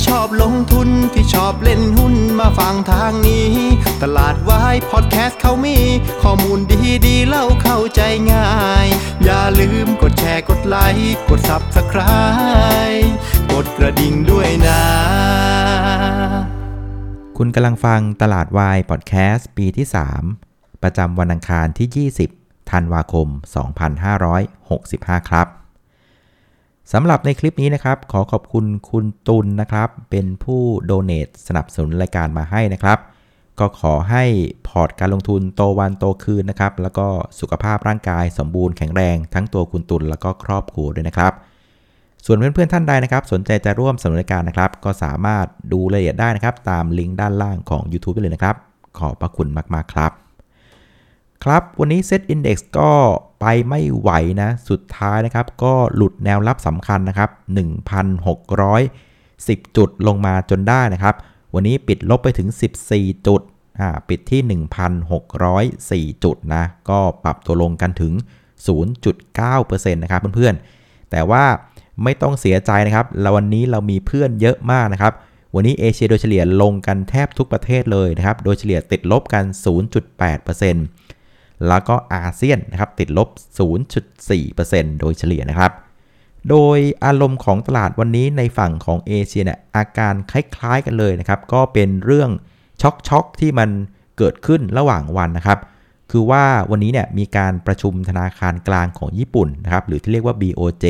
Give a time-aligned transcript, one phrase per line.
[0.00, 3.50] ที่ชอบลงทุนที่ชอบเล่นหุ้นมาฟังทางนี้
[4.02, 5.78] ตลาดวายพอดแคสต์เขามี
[6.22, 8.00] ข้อมูลดีดีเล่าเข้าใจ
[8.32, 8.50] ง่า
[8.84, 8.86] ย
[9.24, 13.08] อย่าลืมกดแชร์กดไลค์กด Subscribe
[13.52, 14.82] กดกระดิ่งด้วยนะ
[17.36, 19.86] คุณกำลังฟังตลาดวายพอดแคสต์ปีที่
[20.34, 22.08] 3 ประจำวันอังคารที่
[22.40, 23.28] 20ธันวาคม
[24.48, 25.59] 2565 ครับ
[26.92, 32.98] สำหรับในคลิปนี้นะครับ ขอขอบคุณคุณตุลนนะครับ เป็นผู้โดเน a สนับสนุนรายการมาให้นะครับ
[33.58, 34.24] ก็ขอให้
[34.68, 37.06] พอร์ตการลงทุนโตวันโตคืนนะครับ แล้วก็
[37.40, 41.32] สุขภาพร่างกายสมบูรณ์แข็งแรงทั้งตัวคุณตุลแล้วก็ครอบครัวด้วยนะครับ
[42.26, 48.56] ส่วนเพื่อนๆท่านใดนะครับ สนใจจะร่วมสนุนรายการนะครับ ก็สามารถดูรายละเอียดได้นะครับ ตามลิงก์ด้านล่างของ YouTube ได้เลยนะครับ
[48.98, 50.12] ขอบพระคุณมากๆครับ
[51.44, 52.90] ครับ วันนี้ Set Index ก็
[53.40, 54.10] ไปไม่ไหว
[54.42, 57.30] นะ สุดท้ายนะครับ ก็หลุดแนวรับสำคัญนะครับ
[58.68, 61.14] 1,610 จุดลงมาจนได้นะครับ
[61.54, 62.48] วันนี้ปิดลบไปถึง
[62.88, 63.40] 14 จุด
[63.80, 64.40] อ่า ปิดที่
[66.12, 68.12] 1,604 จุดนะ ก็ปรับตัวลงกันถึง
[69.02, 71.44] 0.9%นะครับเพื่อนๆ แต่ว่า
[72.02, 75.12] ไม่ต้องเสียใจนะครับเราวันนี้เรามีเพื่อนเยอะมากนะครับ
[75.54, 79.44] วันนี้เอเชียโดยเฉลี่ยลงกันแทบทุกประเทศเลยนะครับ โดยเฉลี่ยติดลบกัน
[80.24, 80.99] 0.8%
[81.68, 83.28] แล้วก็อาเซียนนะครับติดลบ
[84.10, 85.72] 0.4%โดยเฉลี่ยนะครับ
[86.50, 92.30] โดยอารมณ์ของตลาดวันนี้ในฝั่งของเอเชียเนี่ยอาการคล้ายๆกันเลยนะครับก็เป็นเรื่อง
[92.82, 93.70] ช็อกๆที่มัน
[94.18, 95.58] เกิดขึ้นระหว่างวันนะครับ
[96.10, 100.86] คือว่าวันนี้เนี่ยมีการประชุมธนาคารกลางของญี่ปุ่นนะครับหรือที่เรียกว่า BOJ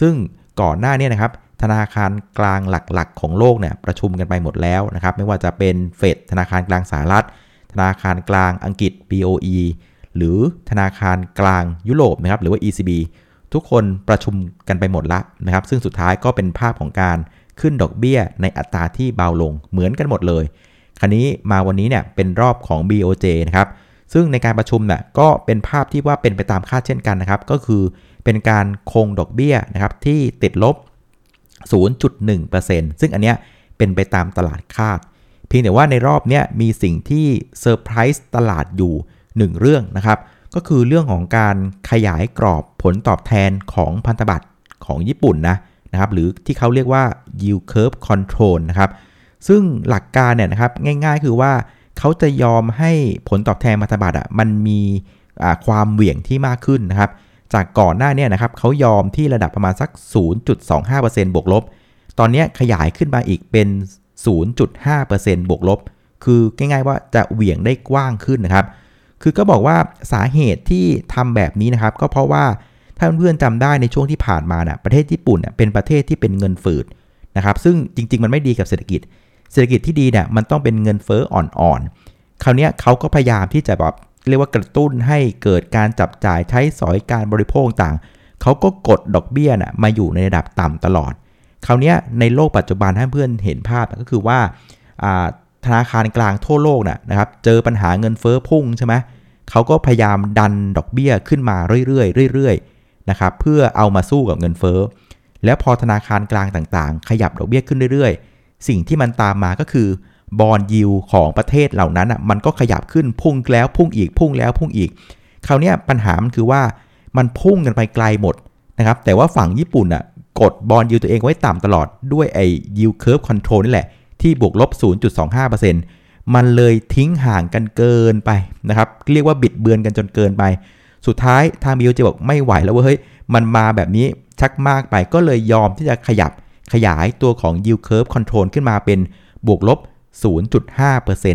[0.00, 0.14] ซึ่ง
[0.60, 7.26] ก่อนหน้านี้นะครับธนาคารกลางหลักๆ ของโลกเนี่ยประชุมกันไปหมดแล้วนะครับไม่ว่าจะเป็นเฟดธนาคารกลางสหรัฐ
[7.72, 9.58] ธนาคารกลางอังกฤษ BOE
[10.16, 10.38] หรือ
[10.70, 12.90] ธนาคารกลางยุโรปนะครับหรือว่า ECB
[13.52, 14.34] ทุกคนประชุม
[14.68, 17.18] กันไปหมดละนะครับ ซึ่งสุดท้ายก็เป็นภาพของการ
[17.60, 20.44] ขึ้นดอกเบี้ยในอัตราที่เบาลงเหมือนกันหมดเลย
[21.00, 23.68] คราวนี้มาวันนี้เนี่ยเป็นรอบของ BOJ นะครับ
[24.12, 27.82] ซึ่งในการประชุมน่ะก็เป็นภาพที่ว่าเป็นไปตามคาดเช่นกันนะครับ ก็คือ
[28.24, 30.76] เป็นการคงดอกเบี้ยนะครับที่ติดลบ
[31.82, 33.36] 0.1%ซึ่งอันเนี้ย
[33.76, 34.98] เป็นไปตามตลาดคาด
[35.48, 37.26] เพียงแต่ว่าในรอบเนี้ยมีสิ่งที่
[37.60, 38.94] เซอร์ไพรส์ตลาดอยู่
[39.38, 40.18] 1 เรื่องนะครับ
[40.54, 41.56] ก็คือเรื่องของการ
[41.90, 44.46] ขยายกรอบผลตอบแทนของพันธบัตร
[44.86, 45.56] ของญี่ปุ่นนะ
[45.92, 47.02] นะครับหรือที่เขาเรียกว่า
[47.40, 48.90] yield curve control นะครับ
[49.48, 50.72] ซึ่งหลักการเนี่ยนะครับ
[51.04, 51.52] ง่ายๆคือว่า
[51.98, 52.92] เขาจะยอมให้
[53.28, 54.80] ผลตอบแทนพันธบัตรอะมันมี
[55.66, 57.10] ความเหวี่ยงที่มากขึ้นนะครับ
[57.54, 59.90] จากก่อนหน้านี้นะครับเขายอมที่ระดับประมาณสัก
[60.62, 61.62] 0.25%บวกลบ
[62.18, 63.68] ตอนนี้ขยายขึ้นมาอีกเป็น
[64.38, 65.80] 0.5%บวกลบ
[66.24, 68.66] คือง่ายๆว่าจะเหวี่ยงได้กว้างขึ้นนะครับ
[69.22, 69.76] คือก็บอกว่า
[70.12, 72.44] สาเหตุที่ทำแบบนี้นะครับ ก็เพราะว่า
[72.98, 76.86] ถ้าเพื่อนๆจำได้ในช่วงที่ผ่านมานะ่ะประเทศญี่ปุ่นเป็นประเทศที่เป็นเงินฝืด
[77.36, 79.00] นะครับ ซึ่งจริง ๆ มันไม่ดีกับเศรษฐกิจ
[79.52, 83.94] เศรษฐกิจที่ดีเนี่ยมันต้องเป็นเงินเฟ้ออ่อนๆคราวนี้เขาก็พยายามที่จะแบบ
[84.28, 87.96] เรียกว่ากระตุ้นให้เกิดการจับจ่ายใช้สอยการบริโภคต่าง
[88.42, 91.12] เขาก็กดดอกเบี้ยนะมาอยู่ในระดับต่ำตลอด
[91.66, 94.38] คราวนี้ในโลกปัจจุบันให้เพื่อนเห็นภาพก็คือว่า
[95.64, 98.94] ธนาคารกลางทั่วโลกนะนะครับเจอปัญหาเงินเฟ้อพุ่งใช่ไหม
[99.50, 101.56] เขาก็พยายามดันดอกเบี้ยขึ้นมา
[101.86, 104.78] เรื่อยๆเรื่อยๆนะครับเพื่อเอามาสู้กับเงินเฟ้อ
[105.44, 109.88] แล้วพอธนาคารกลางต่างๆ ขยับดอกเบี้ยขึ้นเรื่อยๆ สิ่งที่มันตามมาก็คือ
[110.40, 114.90] บอลยิวของประเทศเหล่านั้นอะมันก็ขยับขึ้นพุ่งแล้วพุ่งอีกพุ่งแล้วพุ่งอีก
[115.46, 116.62] คราวนี้ปัญหามันคือว่า
[117.16, 118.34] มันพุ่งกันไปไกลหมด
[118.78, 120.02] นะครับแต่ว่าฝั่งญี่ปุ่นอะ
[120.40, 122.46] กด bond yield ตัวเองไว้ต่ำตลอดด้วยไอ้
[122.78, 123.86] yield curve control นี่แหละ
[124.22, 124.70] ที่บวกลบ
[125.52, 128.30] 0.25%มันเลยทิ้งห่างกันเกินไป
[128.68, 130.44] นะครับ เรียกว่าบิดเบือนกันจนเกินไป
[131.06, 132.98] สุดท้ายทาง BOJ ก็บอกไม่ไหวแล้วเฮ้ย
[133.34, 134.06] มันมาแบบนี้
[134.40, 136.30] ชักมากไปก็เลยยอมที่จะขยับ
[136.72, 138.98] ขยายตัวของ yield curve control ขึ้นมาเป็น
[139.46, 139.78] บวกลบ
[140.62, 141.34] 0.5%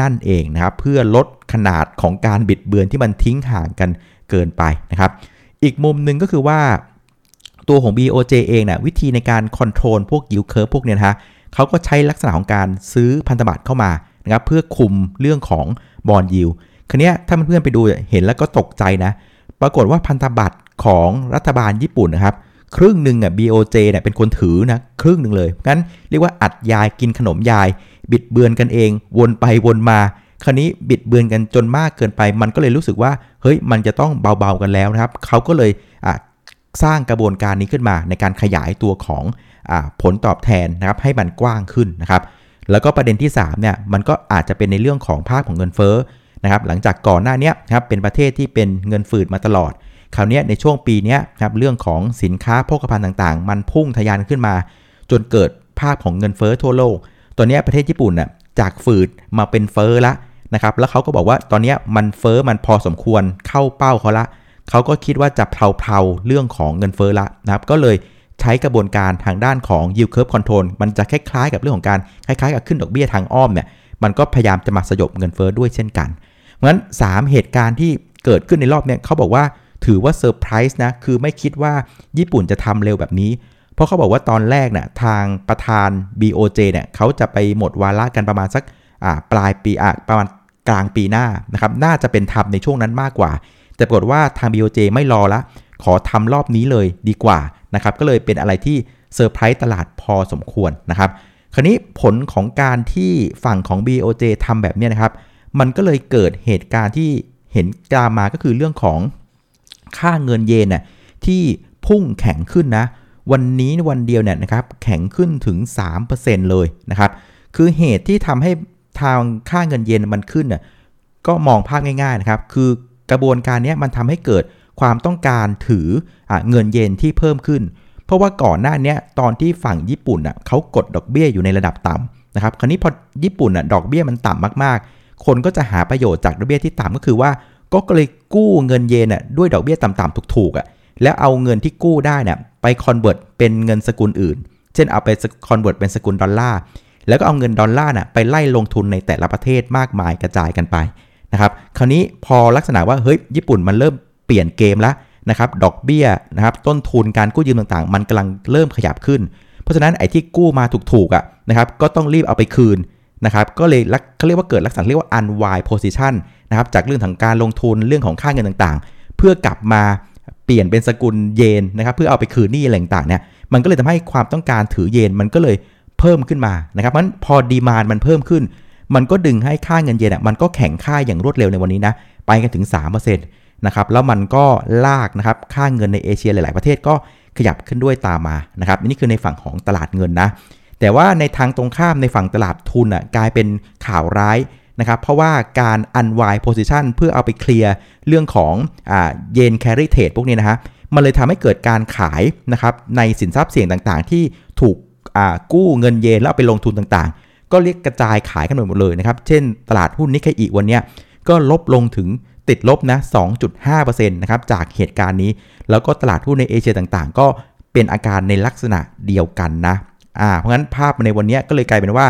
[0.00, 3.90] นั่นเองนะครับเพื่อลดขนาดของการบิดเบือนที่มันทิ้งห่างกัน
[4.30, 5.10] เกินไปนะครับ
[5.62, 6.60] อีกมุมหนึ่งก็คือว่า
[7.68, 11.16] ตัวของ BOJ เองนะวิธีในการคอนโทรลพวก yield curve พวกเนี้ยนะฮะ
[11.54, 13.90] เขาก็ใช้ลักษณะของการซื้อพันธบัตรเข้ามา
[14.24, 15.66] นะครับเพื่อคุมเรื่องของ
[16.08, 16.48] บอลยิว
[16.90, 17.80] คันนี้ถ้าเพื่อนๆไปดู
[18.10, 19.12] เห็นแล้วก็ตกใจนะ
[19.60, 22.34] ปรากฏว่าพันธบัตรของรัฐบาลญี่ปุ่นนะครับ
[22.76, 25.80] ครึ่งหนึ่งอะ BOJ เนี่ยเป็นคนถือนะ ครึ่งหนึ่งเลยงั้น
[26.10, 27.68] เรียกว่าอัดยายกินขนมยาย
[28.12, 30.00] บิดเบือนกันเอง วนไปวนมา
[30.44, 33.12] คราวนี้บิดเบือนกันจนมากเกินไป มันก็เลยรู้สึกว่า
[33.42, 35.70] เฮ้ยมันจะต้องเบาๆกันแล้วนะครับเขาก็เลย
[36.82, 39.24] สร้างกระบวนการนี้ขึ้นมาในการขยายตัวของ
[40.02, 42.22] ผลตอบแทนนะครับให้มันกว้างขึ้นนะครับ
[42.70, 45.94] แล้วก็ประเด็นที่3เนี่ยมันก็อาจจะเป็นในเรื่องของภาพของเงินเฟ้อ
[46.44, 49.72] นะครับหลังจากก่อนหน้านี้นะครับเป็นประเทศที่เป็นเงินฝืดมาตลอด
[50.14, 54.54] คราวนี้ในช่วงปีนี้ครับเรื่องของสินค้าโภคภัณฑ์ต่างๆ มันพุ่งทะยานขึ้นมา
[55.10, 55.50] จนเกิด
[55.80, 56.96] ภภาพของเงินเฟ้อทั่วโลก
[57.38, 58.28] ตอนนี้ประเทศญี่ปุ่นน่ะ
[58.60, 59.08] จากฝืด
[59.38, 60.12] มาเป็นเฟ้อละ
[60.54, 64.26] นะครับแล้วเขาก็บอกว่าตอนนี้มันเฟ้อมันพอสมควรเข้าเป้าเขาละ
[64.70, 67.96] เขาก็คิดว่าจะเพลาๆเรื่องของเงินเฟ้อละนะครับก็เลย
[68.40, 73.66] ใช้กระบวนการทางด้านของ yield curve control มันจะคล้ายๆ กับเรื่องของการคล้ายๆ กับขึ้นดอกเบี้ยทางอ้อมเนี่ย
[74.02, 76.08] มันก็พยายามจะมาสยบเงินเฟ้อด้วยเช่นกัน
[76.54, 77.90] เพราะฉะนั้น 3 เหตุการณ์ที่
[78.24, 79.44] เกิดขึ้นในรอบเนี่ยเขาบอกว่า
[79.86, 81.72] ถือว่าเซอร์ไพรส์นะคือไม่คิดว่า
[82.18, 83.30] ญี่ปุ่นจะทำเร็วแบบนี้
[83.74, 85.88] เพราะเขาบอกว่าตอนแรกเนี่ยทางประธาน
[86.20, 88.64] BOJ เนี่ยเขาจะไปหมดวาระกันประมาณสัก
[89.32, 90.26] ปลายปีอะประมาณ
[90.68, 93.30] กลางปีหน้านะครับน่าจะเป็นทำในช่วงนั้นมากกว่า
[93.76, 95.40] แต่ปรากฏว่าทาง BOJ ไม่รอละ
[95.84, 97.38] ขอทำรอบนี้เลยดีกว่า
[97.74, 98.76] นะครับก็เลยเป็นอะไรที่
[99.14, 101.10] เซอร์ไพรส์ตลาดพอสมควรนะครับ
[101.54, 103.12] คราวนี้ผลของการที่
[103.44, 105.12] ฝั่งของ BOJ ทำแบบนี้นะครับ
[105.58, 107.10] มันก็เลยเกิดเหตุการณ์ที่
[107.52, 108.98] เห็นตามมาก็คือเรื่องของ
[109.98, 110.82] ค่าเงินเยนน่ะ
[111.26, 111.42] ที่
[111.86, 112.84] พุ่งแข็งขึ้นนะ
[113.32, 115.58] วันนี้วันเดียวเนี่ยนะครับแข็งขึ้นถึง
[116.04, 117.10] 3%เลยนะครับ
[117.56, 118.50] คือเหตุที่ทำให้
[119.00, 119.18] ทาง
[119.50, 120.62] ค่าเงินเยนมันขึ้นน่ะ
[121.26, 122.68] ก็มองภาพง่ายๆนะครับ คือ
[123.10, 124.42] กระบวนการนี้มันทำให้เกิด
[124.80, 125.88] ความต้องการถือ
[126.30, 127.62] อเงินเยนที่เพิ่มขึ้น
[128.06, 132.90] เพราะว่าก่อนหน้านี้ตอนที่ฝั่งญี่ปุ่นอะเขากดดอกเบี้ยอยู่ในระดับต่ำนะครับ คราวนี้พอ
[133.24, 137.30] ญี่ปุ่นอะดอกเบี้ยมันต่ำมากๆ คนก็จะหาประโยชน์จากดอกเบี้ยที่ต่ำก็คือว่า
[137.72, 140.66] ก็เลยกู้เงินเยนอะด้วยดอกเบี้ยต่ำๆถูกๆอะ
[141.02, 144.36] แล้วเอาเงินที่กู้ได้เนี่ยไป convert เป็นเงินสกุลอื่น
[144.74, 145.08] เช่นเอาไป
[145.48, 146.60] convert เป็นสกุลดอลลาร์
[147.08, 150.76] แล้วก็เอาเงินดอลลาร์น่ะไปไล่ลงทุนในแต่ละประเทศมากมายกระจายกันไป
[151.32, 153.94] นะครับ คราวนี้พอลักษณะว่าเฮ้ยญี่ปุ่นมันเริ่ม
[154.34, 154.94] ลี่ยนเกมแล้ว
[155.30, 159.20] นะครับดอกเบี้ยนะครับต้นทุนการกู้ยืมต่างๆ มันกำลังเริ่มขยับขึ้น
[159.62, 162.78] เพราะฉะนั้นไอ้ที่กู้มาถูกๆอะนะครับก็ต้องรีบเอาไปคืน
[163.24, 163.82] นะครับก็เลย
[164.16, 166.14] เขาเรียกว่าเกิดลักษณะเรียกว่า unwind position
[166.50, 169.82] นะครับจากเรื่องของการลงทุนเรื่องของค่าเงินต่างๆ เพื่อกลับมา
[170.44, 173.20] เปลี่ยนเป็นสกุลเยนนะครับเพื่อเอาไปคืนหนี้อะไรต่างๆเนี่ย
[173.52, 175.56] มันก็เลยทำให้ความต้องการถือเยนมันก็เลย
[175.98, 178.42] เพิ่มขึ้นมานะครับมันพอดีมานมันเพิ่มขึ้น
[178.94, 181.92] มันก็ดึงให้ค่าเงินเยนอะมันก็แข็งค่าอย่างรวดเร็วในวันนี้นะ
[182.26, 182.64] ไปกันถึง
[183.04, 184.44] 3% นะครับแล้วมันก็
[184.86, 186.94] ลากนะครับค่าเงินในเอเชียหลาย ๆ ประเทศก็
[187.38, 190.28] ขยับขึ้นด้วยตามมานะครับนี่คือในฝั่งของตลาดเงินนะ
[190.80, 193.46] แต่ว่าในทางตรงข้ามในฝั่งตลาดทุนอะกลายเป็น
[193.86, 194.38] ข่าวร้าย
[194.80, 195.30] นะครับเพราะว่า
[195.60, 197.74] การ unwind position เพื่อเอาไปเคลียร์
[198.08, 198.54] เรื่องของ
[199.34, 200.56] เยน carry trade พวกนี้นะฮะ
[200.94, 202.22] มันเลยทำให้เกิดการขาย
[202.52, 204.22] นะครับในสินทรัพย์เสี่ยงต่างๆ ที่
[204.60, 204.76] ถูก
[205.52, 210.78] กู้เงินเยนแล้วเอาไปลงทุนต่างๆ ก็เรียกกระจายขายกันหมดเลยนะครับ เช่นตลาดหุ้นนิเคอีวันนี้
[211.28, 212.08] ก็ลบลงถึง
[212.48, 212.98] ติดลบนะ
[213.58, 215.30] 2.5%นะครับจากเหตุการณ์นี้
[215.70, 217.26] แล้วก็ตลาดหุ้นในเอเชียต่างๆ ก็
[217.72, 219.74] เป็นอาการในลักษณะเดียวกันนะ
[220.20, 222.06] อ่าเพราะงั้นภาพในวันนี้ก็เลยกลายเป็นว่า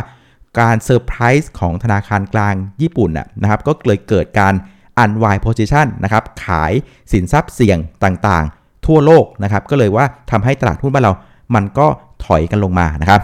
[0.60, 3.10] การเซอร์ไพรส์ของธนาคารกลางญี่ปุ่น
[3.42, 4.54] นะครับ ก็เลยเกิดการ
[5.02, 6.72] unwind position นะครับขาย
[7.12, 11.12] สินทรัพย์เสี่ยงต่างๆ ทั่วโลกนะครับ ก็เลยว่าทำให้ตลาดหุ้นบ้านเรา
[11.54, 11.86] มันก็
[12.24, 13.20] ถอยกันลงมานะครับ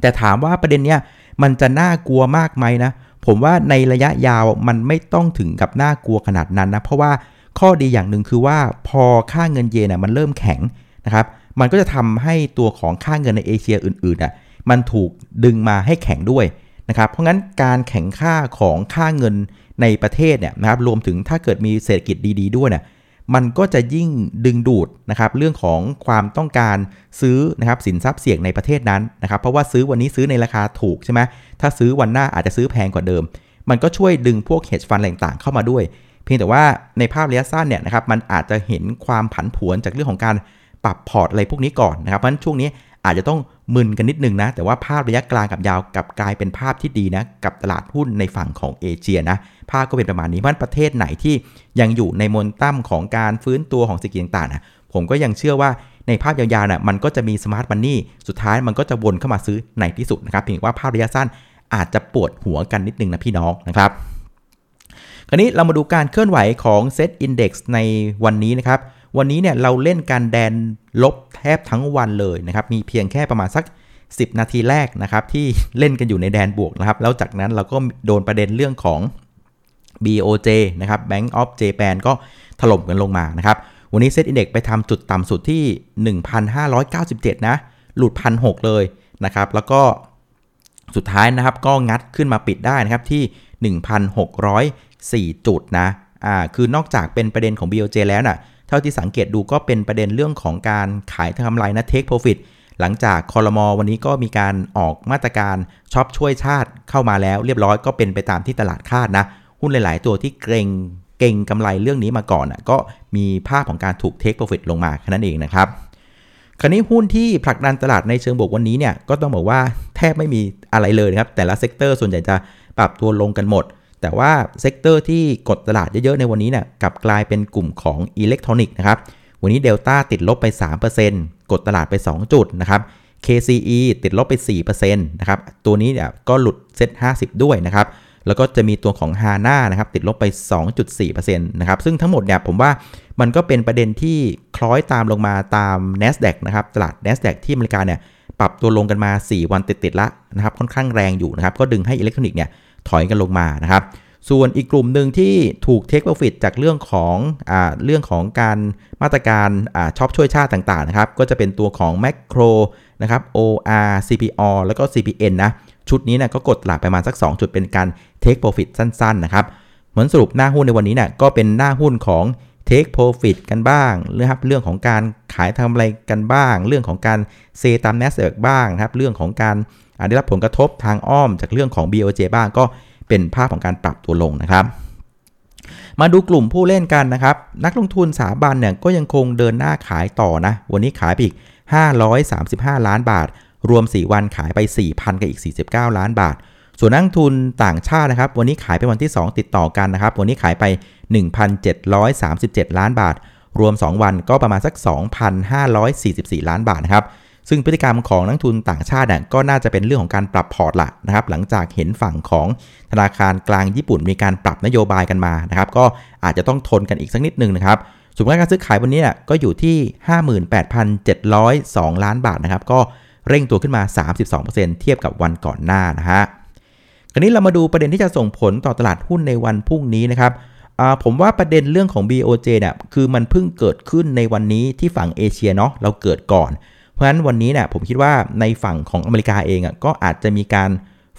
[0.00, 1.00] แต่ถามว่าประเด็นเนี้ย
[1.42, 2.90] มันจะน่ากลัวมากไหมนะ
[3.26, 7.12] ผมว่าในระยะยาวมันไม่ต้องถึงกับน่ากลัวขนาดนั้นนะ เพราะว่า
[7.58, 8.58] ข้อดีอย่างหนึ่งคือว่า
[8.88, 10.60] พอค่าเงินเยนมันเริ่มแข็ง
[11.06, 11.26] นะครับ
[11.60, 14.32] มันก็จะทำให้ตัวของค่าเงินในเอเชียอื่นๆอะ
[14.70, 15.10] มันถูก
[15.44, 16.44] ดึงมาให้แข็งด้วย
[16.88, 19.34] นะครับ เพราะงั้นการแข็งค่าของค่าเงิน
[19.80, 22.82] ในประเทศเนี่ยนะครับรวมถึงถ้าเกิดมีเศรษฐกิจดี ๆ ด้วยเนี่ย
[23.34, 24.08] มันก็จะยิ่ง
[24.46, 26.76] ดึงดูดนะครับเรื่องของความต้องการ
[27.20, 31.20] ซื้อนะครับสินทรัพย์เสี่ยงในประเทศนั้นนะครับ เพราะว่าซื้อวันนี้ซื้อในราคาถูกใช่ไหม
[31.60, 33.22] ถ้าซื้อวันหน้าอาจจะซื้อแพงกว่าเดิม
[33.70, 35.82] มันก็ช่วยดึงพวกเฮดฟันต่างๆเข้ามาด้วย
[36.24, 36.62] เพียงแต่ว่า
[36.98, 40.36] ในภาพระยะสั้นเนี่ยนะครับมันอาจจะเห็นความผันผวนจากเรื่องของการ
[40.84, 42.68] ปรับพอร์ตอะไรพวกนี้ก่อนนะครับเพราะฉะนั้นช่วงนี้
[43.04, 43.40] อาจจะต้อง
[43.74, 49.36] มึนกันนิดนึงนะ แต่ว่าภาพระยะกลางกับยาวกับกลายเป็นภาพที่ดีนะ กับตลาดหุ้นในฝั่งของเอเชียนะ
[49.70, 51.34] ภาพก็เป็นประมาณนี้เพราะประเทศไหนที่
[51.80, 55.70] ยังอยู่ในมนตั้มของการฟื้นตัวของเศรษฐกิจต่างๆนะผมก็ยังเชื่อว่า
[56.08, 61.28] ในภาพยาวๆนะมันก็จะมีสมาร์ทมันนี่สุดท้ายมันก็จะวนเข้ามาซื้อในที่สุดนะครับเพียงว่าภาพระยะสั้น
[61.74, 63.90] อาจจะปวดหัวกันนิดนึงนะพี่น้องนะครับ
[65.28, 67.78] คราวนี้เรามาดูการเคลื่อนไหวของ Set Index ใน
[68.24, 68.80] วันนี้นะครับ
[69.18, 70.52] วันนี้เนี่ยเราเล่นการแดน
[71.02, 73.64] ลบแทบทั้งวันเลยนะครับ มีเพียงแค่ประมาณสัก
[74.00, 75.46] 10 นาทีแรกนะครับ ที่
[75.78, 79.00] เล่นกันอยู่ในแดนบวกนะครับ แล้วจากนั้นเราก็โดนประเด็นเรื่องของ
[80.04, 80.48] BOJ
[80.80, 82.12] นะครับ Bank of Japan ก็
[82.60, 83.56] ถล่มกันลงมานะครับ
[83.92, 86.16] วันนี้เซ็ตอินเด็กไปทำจุดต่ำสุดที่
[86.80, 87.56] 1,597 นะ
[87.98, 88.84] หลุด 1,600 เลย
[89.24, 89.80] นะครับ แล้วก็
[90.96, 95.88] สุดท้ายนะครับก็งัดขึ้นมาปิดได้นะครับที่ 1,604 จุดนะ
[96.26, 98.38] อ่า คือนอกจากเป็นประเด็นของ BOJ แล้วนะ่ะ
[98.68, 102.38] เท่าที่สังเกตดูก็เป็นประเด็นเรื่องของการขายทำไรนะเทคโปรฟิต
[102.80, 105.56] หลังจากคอรมอวันนี้ก็มีการออกมาตรการ
[105.92, 109.24] ช็อปช่วยชาติเข้ามาแล้วเรียบร้อยก็เป็นไปตามที่ตลาดคาดนะ
[109.60, 110.68] หุ้นหลาย ๆ ตัวที่เก็ง
[111.18, 112.76] เก็งกำไรเรื่องนี้มาก่อนอะก็
[113.16, 115.68] มีภาพของการถูก take profit ลงมาแค่นั้นเองนะครับ
[116.60, 119.60] คราวนี้หุ้นที่ผลักดันตลาดในเชิงบวกวันนี้เนี่ยก็ต้องบอกว่า
[119.96, 120.40] แทบไม่มี
[120.72, 122.36] อะไรเลยนะครับ แต่ละ sector ส่วนใหญ่จะ
[122.78, 123.64] ปรับตัวลงกันหมด
[124.00, 128.98] แต่ว่า sector ที่กดตลาดเยอะ ๆ ในวันนี้เนี่ยกลับกลายเป็นกลุ่มของอิเล็กทรอนิกส์นะครับ
[129.42, 130.46] วันนี้เดลต้าติดลบไป
[130.98, 132.80] 3%กดตลาดไป 2 จุดนะครับ
[133.26, 134.34] KCE ติดลบไป
[134.66, 137.86] 4%นะครับ ตัวนี้เนี่ยก็หลุด SET50 ด้วยนะครับ
[138.26, 140.24] แล้วก็จะมีตัวของ HANA นะครับติดลบไป
[140.80, 142.70] 2.4%นะครับซึ่งทั้งหมดเนี่ยผมว่า
[143.20, 144.18] มันก็เป็นประเด็นที่
[144.56, 147.98] คล้อยตามลงมาตาม NASDAQ นะครับตลาด NASDAQ ที่อเมริกาเนี่ย
[148.40, 150.06] ปรับตัวลงกันมา 4 วันติดๆละ
[150.36, 152.48] นะครับค่อนข้างแรงอยู่นะครับก็ดึงให้อิเล็กทรอนิกส์เนี่ย
[152.88, 153.82] ถอยกันลงมานะครับ
[154.30, 155.34] ส่วนอีกกลุ่มหนึ่งที่
[155.66, 157.16] ถูก take profit จากเรื่องของ
[157.50, 158.58] อ่าเรื่องของการ
[159.02, 162.52] มาตรการอ่าช็อปช่วยชาติต่างๆนะครับก็จะเป็นตัวของ Macro
[163.02, 165.50] นะครับ OR CPO แล้วก็ CPN นะ
[165.88, 167.88] ชุดนี้นี่ยก็กดตลาดประมาณสัก 2 จุดเป็นการ
[168.20, 169.44] เทคโปรฟิตสั้นๆนะครับ
[169.90, 172.24] เหมือนสรุปหน้าหุ้นในวันนี้นี่ยก็เป็นหน้าหุ้นของ
[172.68, 175.02] Take Profit กันบ้างนะครับเรื่องของการ
[175.34, 177.18] ขายทำอะไรกันบ้าง เรื่องของการ
[177.58, 179.56] เซตาม n a s d a q บ้างนะครับเรื่องของการ
[180.08, 182.64] ได้รับผลกระทบทางอ้อมจากเรื่องของ BOJ บ้างก็
[183.08, 184.64] เป็นภาพของการปรับตัวลงนะครับ
[186.00, 191.34] มาดูกลุ่มผู้เล่นกันนะครับ นักลงทุนสถาบันเนี่ยก็ยังคงเดินหน้าขายต่อนะ วันนี้ขายไปอีก
[192.10, 193.26] 535 ล้านบาท
[193.70, 194.58] รวม 4 วันขายไป
[194.88, 196.36] 4,000 กับอีก 49 ล้านบาท
[196.80, 197.32] ส่วนนักทุน
[197.64, 200.64] ต่างชาตินะครับ วันนี้ขายไปวันที่ 2 ติดต่อกันนะครับ วันนี้ขายไป
[201.92, 203.14] 1,737 ล้านบาท
[203.60, 204.74] รวม 2 วันก็ประมาณสัก
[205.62, 207.04] 2,544 ล้านบาทนะครับ
[207.48, 212.46] ซึ่งพฤติกรรมของนักทุนต่างชาติก็น่าจะเป็นเรื่องของการปรับพอร์ตละนะครับ หลังจากเห็นฝั่งของ
[212.92, 215.84] ธนาคารกลางญี่ปุ่นมีการปรับนโยบายกันมานะครับ ก็
[216.24, 217.78] อาจจะต้องทนกันอีกสักนิดนึงนะครับ
[218.14, 219.76] ส่วนการซื้อขายวันนี้ก็อยู่ที่
[221.94, 222.78] 58,702 ล้านบาทนะครับ ก็
[223.28, 223.82] เร่งตัวขึ้นมา
[224.32, 226.22] 32%เทียบกับวันก่อนหน้านะฮะ
[227.12, 230.32] คราวนี้เรามาดูประเด็นที่จะส่งผลต่อตลาดหุ้นในวันพรุ่งนี้นะครับ
[231.04, 236.50] ผมว่าประเด็นเรื่องของ BOJ เนี่ยคือมันเพิ่งเกิดขึ้นในวันนี้ที่ฝั่งเอเชียเนาะเราเกิดก่อน
[236.92, 240.70] เพราะฉะนั้นวันนี้เนี่ยผมคิดว่าในฝั่งของอเมริกาเองอะก็อาจจะมีการ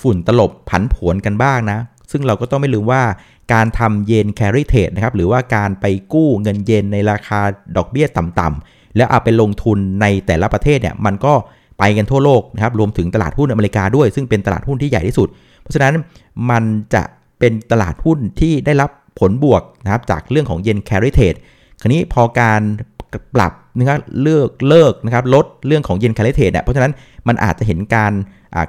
[0.01, 1.79] ฝุ่นตลบผันผวนกันบ้างนะ
[2.11, 3.03] ซึ่งเราก็ต้องไม่ลืมว่า
[3.53, 7.39] การทำเยนแคริเทดนะครับหรือว่าการไปกู้เงินเยนในราคา
[7.77, 11.33] ดอกเบี้ยต่ำๆแล้วเอาไปลงทุนในแต่ละประเทศเนี่ยมันก็
[11.79, 15.27] ไปกันทั่วโลกนะครับรวมถึงตลาดหุ้นอเมริกาด้วย ซึ่งเป็นตลาดหุ้นที่ใหญ่ที่สุด
[15.61, 15.93] เพราะฉะนั้น
[16.49, 17.03] มันจะ
[17.39, 21.35] เป็นตลาดหุ้นที่ได้รับผลบวกนะครับจากเรื่องของเยนแคริเทด
[21.81, 22.61] คราวนี้พอการ
[23.35, 26.91] ปรับนะครับเลิกเลิกนะครับลดเรื่องของเยน carry trade เนี่ยเพราะฉะนั้น
[27.27, 28.13] มันอาจจะเห็นการ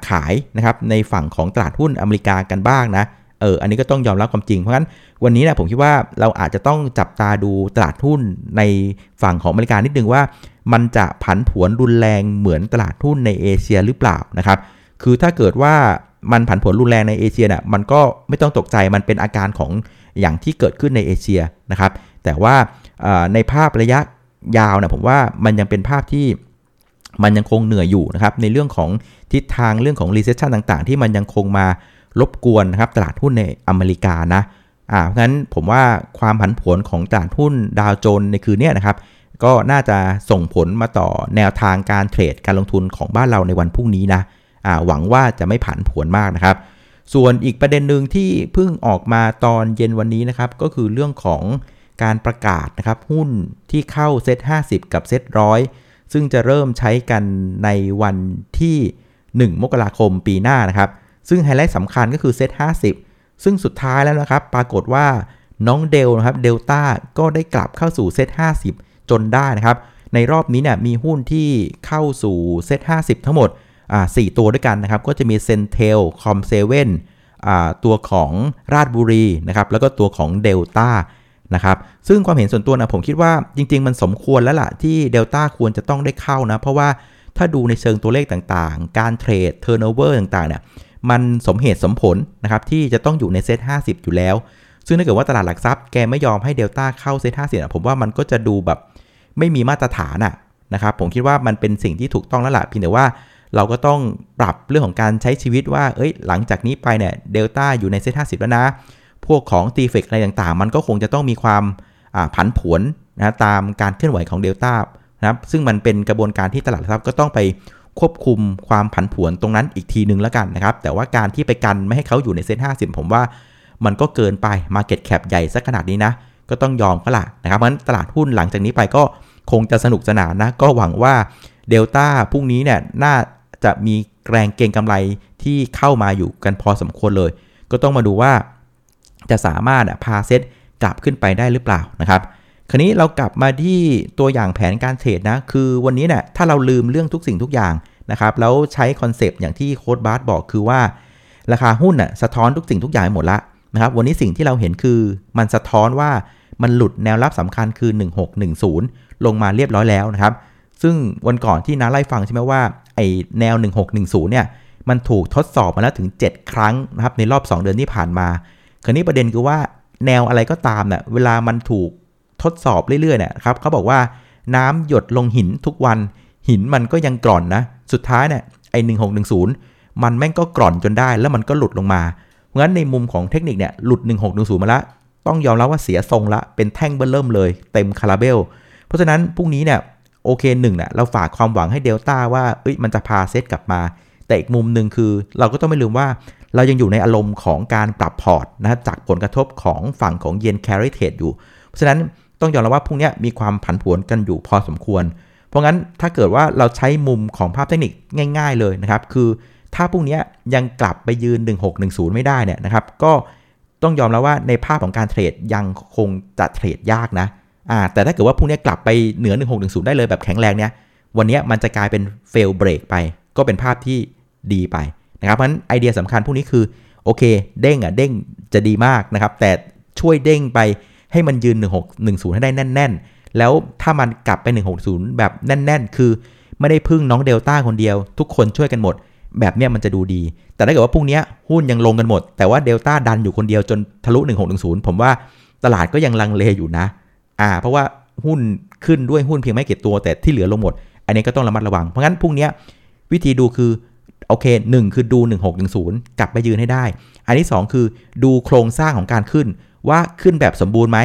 [0.09, 3.05] ขายนะครับในฝั่งของตลาดหุ้นอเมริกากันบ้างนะ
[3.40, 4.87] เอออันนี้ก็ต้องยอมรับความจริง เพราะฉะนั้น
[5.25, 8.21] วันนี้นะผมคิดว่าเราอาจจะต้องจับตาดูตลาดหุ้น
[8.57, 8.62] ใน
[9.23, 10.23] ฝั่งของอเมริกานิดนึงว่า
[10.73, 14.59] มันจะผันผวนรุนแรงเหมือนตลาดหุ้นในเอเชียหรือเปล่านะครับ
[15.02, 15.75] คือถ้าเกิดว่า
[16.33, 19.71] มันผันผวนรุนแรงในเอเชียเนี่ยมันก็ไม่ต้องตกใจมันเป็นอาการของ
[20.21, 21.40] อย่างที่เกิดขึ้นในเอเชีย
[21.71, 21.92] นะครับ
[22.25, 22.54] แต่ว่า
[23.35, 24.00] ในภาพระยะ
[24.59, 26.26] ยาวนี่ยผมว่ามันยังเป็นภาพที่
[27.23, 28.90] มันยังคงเหนื่อยอยู่นะครับในเรื่องของ
[29.33, 31.66] ทิศทางเรื่องของ recession ต่างๆ ที่มันยังคงมา
[32.21, 34.43] รบกวนนะครับตลาดหุ้นในอเมริกานะ
[34.93, 35.83] อ่าเพราะฉะนั้นผมว่า
[36.19, 38.97] ความผันผวนของตลาดหุ้นดาวโจนในคืนนี้นะครับ
[39.45, 39.99] ก็น่าจะ
[40.31, 44.21] ส่งผลมาต่อแนวทางการเทรดการลงทุนของบ้านเราในวันพรุ่งนี้นะ
[44.67, 46.57] อ่าหวังว่าจะไม่ผันผวนมากนะครับ
[47.15, 51.43] ส่วนอีกประเด็นหนึ่งที่เพิ่งออกมาตอนเย็นวันนี้นะครับ ก็คือเรื่องของ
[52.03, 53.29] การประกาศนะครับหุ้น
[53.71, 55.61] ที่เข้าเซ็ต50 กับเซ็ตร้อย
[56.13, 57.23] ซึ่งจะเริ่มใช้กัน
[57.65, 57.69] ใน
[58.03, 58.17] วัน
[58.61, 58.77] ที่
[59.55, 60.91] 1 มกราคมปีหน้านะครับ
[61.29, 62.51] ซึ่งไฮไลท์สำคัญก็คือเซต
[62.97, 65.07] 50 ซึ่งสุดท้ายแล้วนะครับ ปรากฏว่า
[65.67, 66.83] น้องเดลนะครับเดลต้า
[67.19, 68.29] ก็ได้กลับเข้าสู่เซต
[68.71, 69.77] 50 จนได้นะครับ
[70.15, 71.49] ในรอบนี้เนี่ยมีหุ้นที่
[71.87, 73.49] เข้าสู่ SET50 ทั้งหมด
[73.93, 76.89] อ่า4ตัวด้วยกันนะครับ ก็จะมีเซนเทลคอมเซเว่น
[77.85, 78.33] ตัวของ
[78.75, 80.91] ราชบุรีนะครับ แล้วก็ตัวของเดลต้า
[81.55, 81.77] นะครับ
[82.09, 86.89] ซึ่งความเห็นส่วนตัวนะผมคิดว่าจริง ๆ มันสมควรแล้วล่ะที่เดลต้าควรจะต้องได้เข้านะ เพราะว่า
[87.37, 90.63] ถ้าดูในเชิงตัวเลขต่างๆ การเทรด turnover ต่างๆเนี่ย
[91.11, 94.35] มันสมเหตุสมผลนะครับที่จะต้องอยู่ใน SET50 อยู่แล้ว
[94.87, 98.78] ซึ่งถ้าเกิดว่าตลาดหลักทรัพย์แกไม่ยอมให้เดลต้าเข้า SET50ผมว่ามันก็จะดูแบบ
[99.38, 100.35] ไม่มีมาตรฐานอะ
[100.75, 103.07] นะครับผมคิดว่ามันเป็นสิ่งที่ถูกต้องแล้วล่ะเพียงแต่ว่า
[103.57, 104.00] เราก็ต้อง
[104.40, 108.64] ปรับเรื่องของการใช้ชีวิตว่า เอ้ย หลังจากนี้ไปเนี่ย เดลต้าอยู่ในเซต50แล้วนะ
[109.26, 111.64] พวกของตีเฟกอะไรต่างๆ มันก็คงจะต้องมีความ
[112.35, 112.81] ผันผวน
[113.19, 114.73] นะตามการเคลื่อนไหวของเดลต้า
[115.21, 117.38] นะครับ ซึ่งมันเป็นกระบวนการที่ตลาดทรัพย์ก็ต้องไป
[118.00, 123.23] ควบคุมความผันผวนตรงนั้นอีกทีนึงแล้วกันนะครับ แต่ว่าการที่ไปกันไม่ให้เขาอยู่ในเซ็นห้าสิบผมว่า
[123.85, 126.12] มันก็เกินไป Market Cap ใหญ่สักขนาดนี้นะ
[126.50, 129.02] ก็ต้องยอมเขาละนะครับเพราะฉะนั้นตลาดหุ้นหลังจากนี้ไปก็
[129.50, 131.14] คงจะสนุกสนานนะ ก็หวังว่า
[131.69, 133.14] เดลต้าพรุ่งนี้เนี่ยน่า
[133.64, 133.95] จะมี
[134.31, 134.95] แรงเก็งกำไร
[135.43, 137.31] ที่เข้ามาอยู่กันพอสมควรเลย
[137.71, 138.33] ก็ต้องมาดูว่า
[139.31, 140.40] จะสามารถพาเซต
[140.83, 142.21] กลับขึ้นไปได้หรือเปล่านะครับ
[142.71, 143.81] คราวนี้เรากลับมาที่
[144.19, 147.75] ตัวอย่างแผนการเทรดนะ คือวันนี้เนี่ยถ้าเราลืมเรื่องทุกสิ่งทุกอย่าง
[148.11, 150.81] นะครับ แล้วใช้ concept อย่างที่โค้ชบาร์บอกคือว่า
[151.53, 153.39] ราคาหุ้นน่ะสะท้อนทุกสิ่งทุกอย่างหมดละ
[153.75, 155.01] นะครับ วันนี้สิ่งที่เราเห็นคือ
[155.39, 156.11] มันสะท้อนว่า
[156.63, 157.91] มันหลุดแนวรับสำคัญคือ
[158.59, 160.33] 1610 ลงมาเรียบร้อยแล้วนะครับ
[160.83, 160.95] ซึ่ง
[161.27, 162.61] วันก่อนที่น้าไล่ฟังใช่ไหมว่า
[162.97, 163.01] ไอ
[163.41, 163.55] แนว
[163.93, 164.47] 1610 เนี่ย
[164.89, 168.29] มันถูกทดสอบมาแล้วถึง 7 ครั้งนะครับในรอบ 2 เดือนที่ผ่านมา
[168.85, 169.59] คราวนี้ประเด็นคือว่า
[170.07, 171.91] แนวอะไรก็ตามเนี่ยเวลามันถูก
[172.42, 173.99] ทดสอบเรื่อยๆเนี่ยครับเขาบอกว่า
[174.57, 175.99] น้ำหยดลงหินทุกวัน
[176.49, 178.76] หินมันก็ยังกร่อนนะ สุดท้ายเนี่ยไอ
[179.38, 182.02] 1610มันแม่งก็กร่อนจนได้ แล้วมันก็หลุดลงมา
[182.47, 184.83] เพราะฉะนั้นในมุมของเทคนิคเนี่ยหลุด 1610 มาล้ว
[185.26, 188.38] ต้องยอมรับว่าเสียทรงละ เป็นแท่งเบิ้ลเริ่มเลย เต็มคาราเบล
[188.87, 189.78] เพราะฉะนั้นพรุ่งนี้เนี่ย
[190.25, 193.80] โอเคหนึ่งเนี่ยเราฝากความหวังให้เดลต้าว่าเอ้ยมันจะพาเซตกลับมา
[194.26, 196.07] แต่อีกมุมหนึ่งคือ เราก็ต้องไม่ลืมว่า
[196.54, 201.33] เรายังอยู่ในอารมณ์ของการปรับพอร์ตนะจากผลกระทบของฝั่งของเยนแคริเทดอยู่
[201.68, 201.99] เพราะฉะนั้น
[202.40, 205.04] ต้องยอมรับว่าพรุ่งนี้มีความผันผวนกันอยู่พอสมควร
[205.49, 207.92] เพราะงั้นถ้าเกิดว่าเราใช้มุมของภาพเทคนิค
[208.38, 209.28] ง่าย ๆ เลยนะครับ คือ
[209.75, 210.18] ถ้าพรุ่งนี้
[210.54, 211.38] ยังกลับไปยืน
[211.78, 213.12] 1610 ไม่ได้เนี่ยนะครับ ก็
[213.83, 215.64] ต้องยอมแล้วว่าในภาพของการเทรดยัง
[215.97, 217.26] คงจะเทรดยากนะ
[217.71, 220.71] อ่าแต่ถ้าเกิดว่าพรุ่งนี้กลับไปเหนือ 1610 ได้เลยแบบแข็งแรงเนี่ย
[221.18, 222.95] วันนี้มันจะกลายเป็นเฟลเบรกไป
[223.37, 223.99] ก็เป็นภาพที่
[224.52, 224.76] ดีไป
[225.21, 226.64] นะครับเพราะฉะนั้นไอเดียสำคัญพวกนี้คือ
[227.04, 227.23] โอเค
[227.62, 228.12] เด้งอะเด้ง
[228.54, 229.50] จะดีมากนะครับ แต่
[230.00, 230.59] ช่วยเด้งไป
[231.12, 231.57] ให้มันยืน
[231.95, 234.47] 1610 ให้ได้แน่น ๆ แล้วถ้ามันกลับไป
[234.83, 236.11] 160 แบบแน่น ๆ คือ
[236.61, 238.95] ไม่ได้พึ่งน้องเดลต้าคนเดียว ทุกคนช่วยกันหมด
[239.41, 240.23] แบบเนี้ยมันจะดูดี
[240.57, 241.19] แต่ถ้าเกิดว่าพรุ่งนี้
[241.50, 244.21] หุ้นยังลงกันหมด แต่ว่าเดลต้าดันอยู่คนเดียวจนทะลุ
[244.55, 245.11] 1610 ผมว่า
[245.65, 246.85] ตลาดก็ยังลังเลอยู่นะ
[247.41, 247.83] อ่า เพราะว่า
[248.25, 248.38] หุ้น
[248.85, 250.73] ขึ้นด้วยหุ้นเพียงไม่กี่ตัวแต่ที่เหลือลงหมด
[251.07, 252.47] อันนี้ก็ต้องระมัดระวัง เพราะงั้นพรุ่งนี้
[253.12, 253.71] วิธีดูคือ
[254.29, 255.21] โอเค1คือดู
[255.69, 256.85] 1610 กลับไปยืนให้ได้
[257.27, 257.85] อันที่ 2 คือ
[258.25, 259.47] ดูโครงสร้างของการขึ้น
[259.89, 260.99] ว่าขึ้นแบบสมบูรณ์ไหม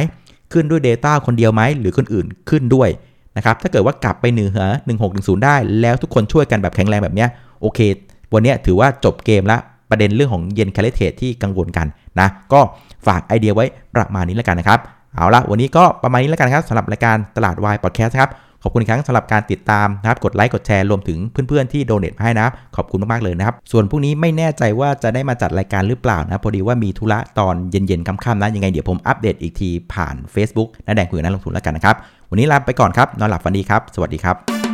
[0.52, 2.88] ขึ้นด้วย DELTA คนเดียวไหม หรือคนอื่นขึ้นด้วย
[3.36, 4.60] นะครับถ้าเกิดว่ากลับไปเหนือ
[5.00, 7.26] 1610 ได้ แล้วทุกคนช่วยกันแบบแข็งแรงแบบนี้
[7.60, 7.78] โอเค
[8.34, 9.58] วันนี้ถือว่าจบเกมละ
[9.90, 11.86] ประเด็นเรื่องของเยน carry trade ที่กังวลกัน
[12.20, 12.60] นะก็
[13.06, 14.78] ฝากไอเดียไว้ประมาณนี้แล้วกันนะครับ
[15.14, 18.30] เอาละวันนี้ก็ประมาณนี้แล้วกันครับสำหรับรายการตลาดวายพอดแคสต์ครับ
[18.66, 31.96] ขอบคุณครับสำหรับการติดตามนะครับ กดไลค์ กดแชร์รวมถึงเพื่อนๆที่โดเนทมาให้นะครับ ขอบคุณมากๆเลยนะครับ ส่วนพรุ่งนี้ไม่แน่ใจว่าจะได้มาจัดรายการหรือเปล่านะพอดีว่ามีธุระตอนเย็นๆค่ำๆนะยังไงเดี๋ยวผมอัปเดตอีกทีผ่าน Facebook นะแดงคุยกับนักลงทุนแล้วกันนะครับ
[32.30, 34.73] วันนี้ลาไปก่อนครับนอนหลับฝันดีครับ สวัสดีครับ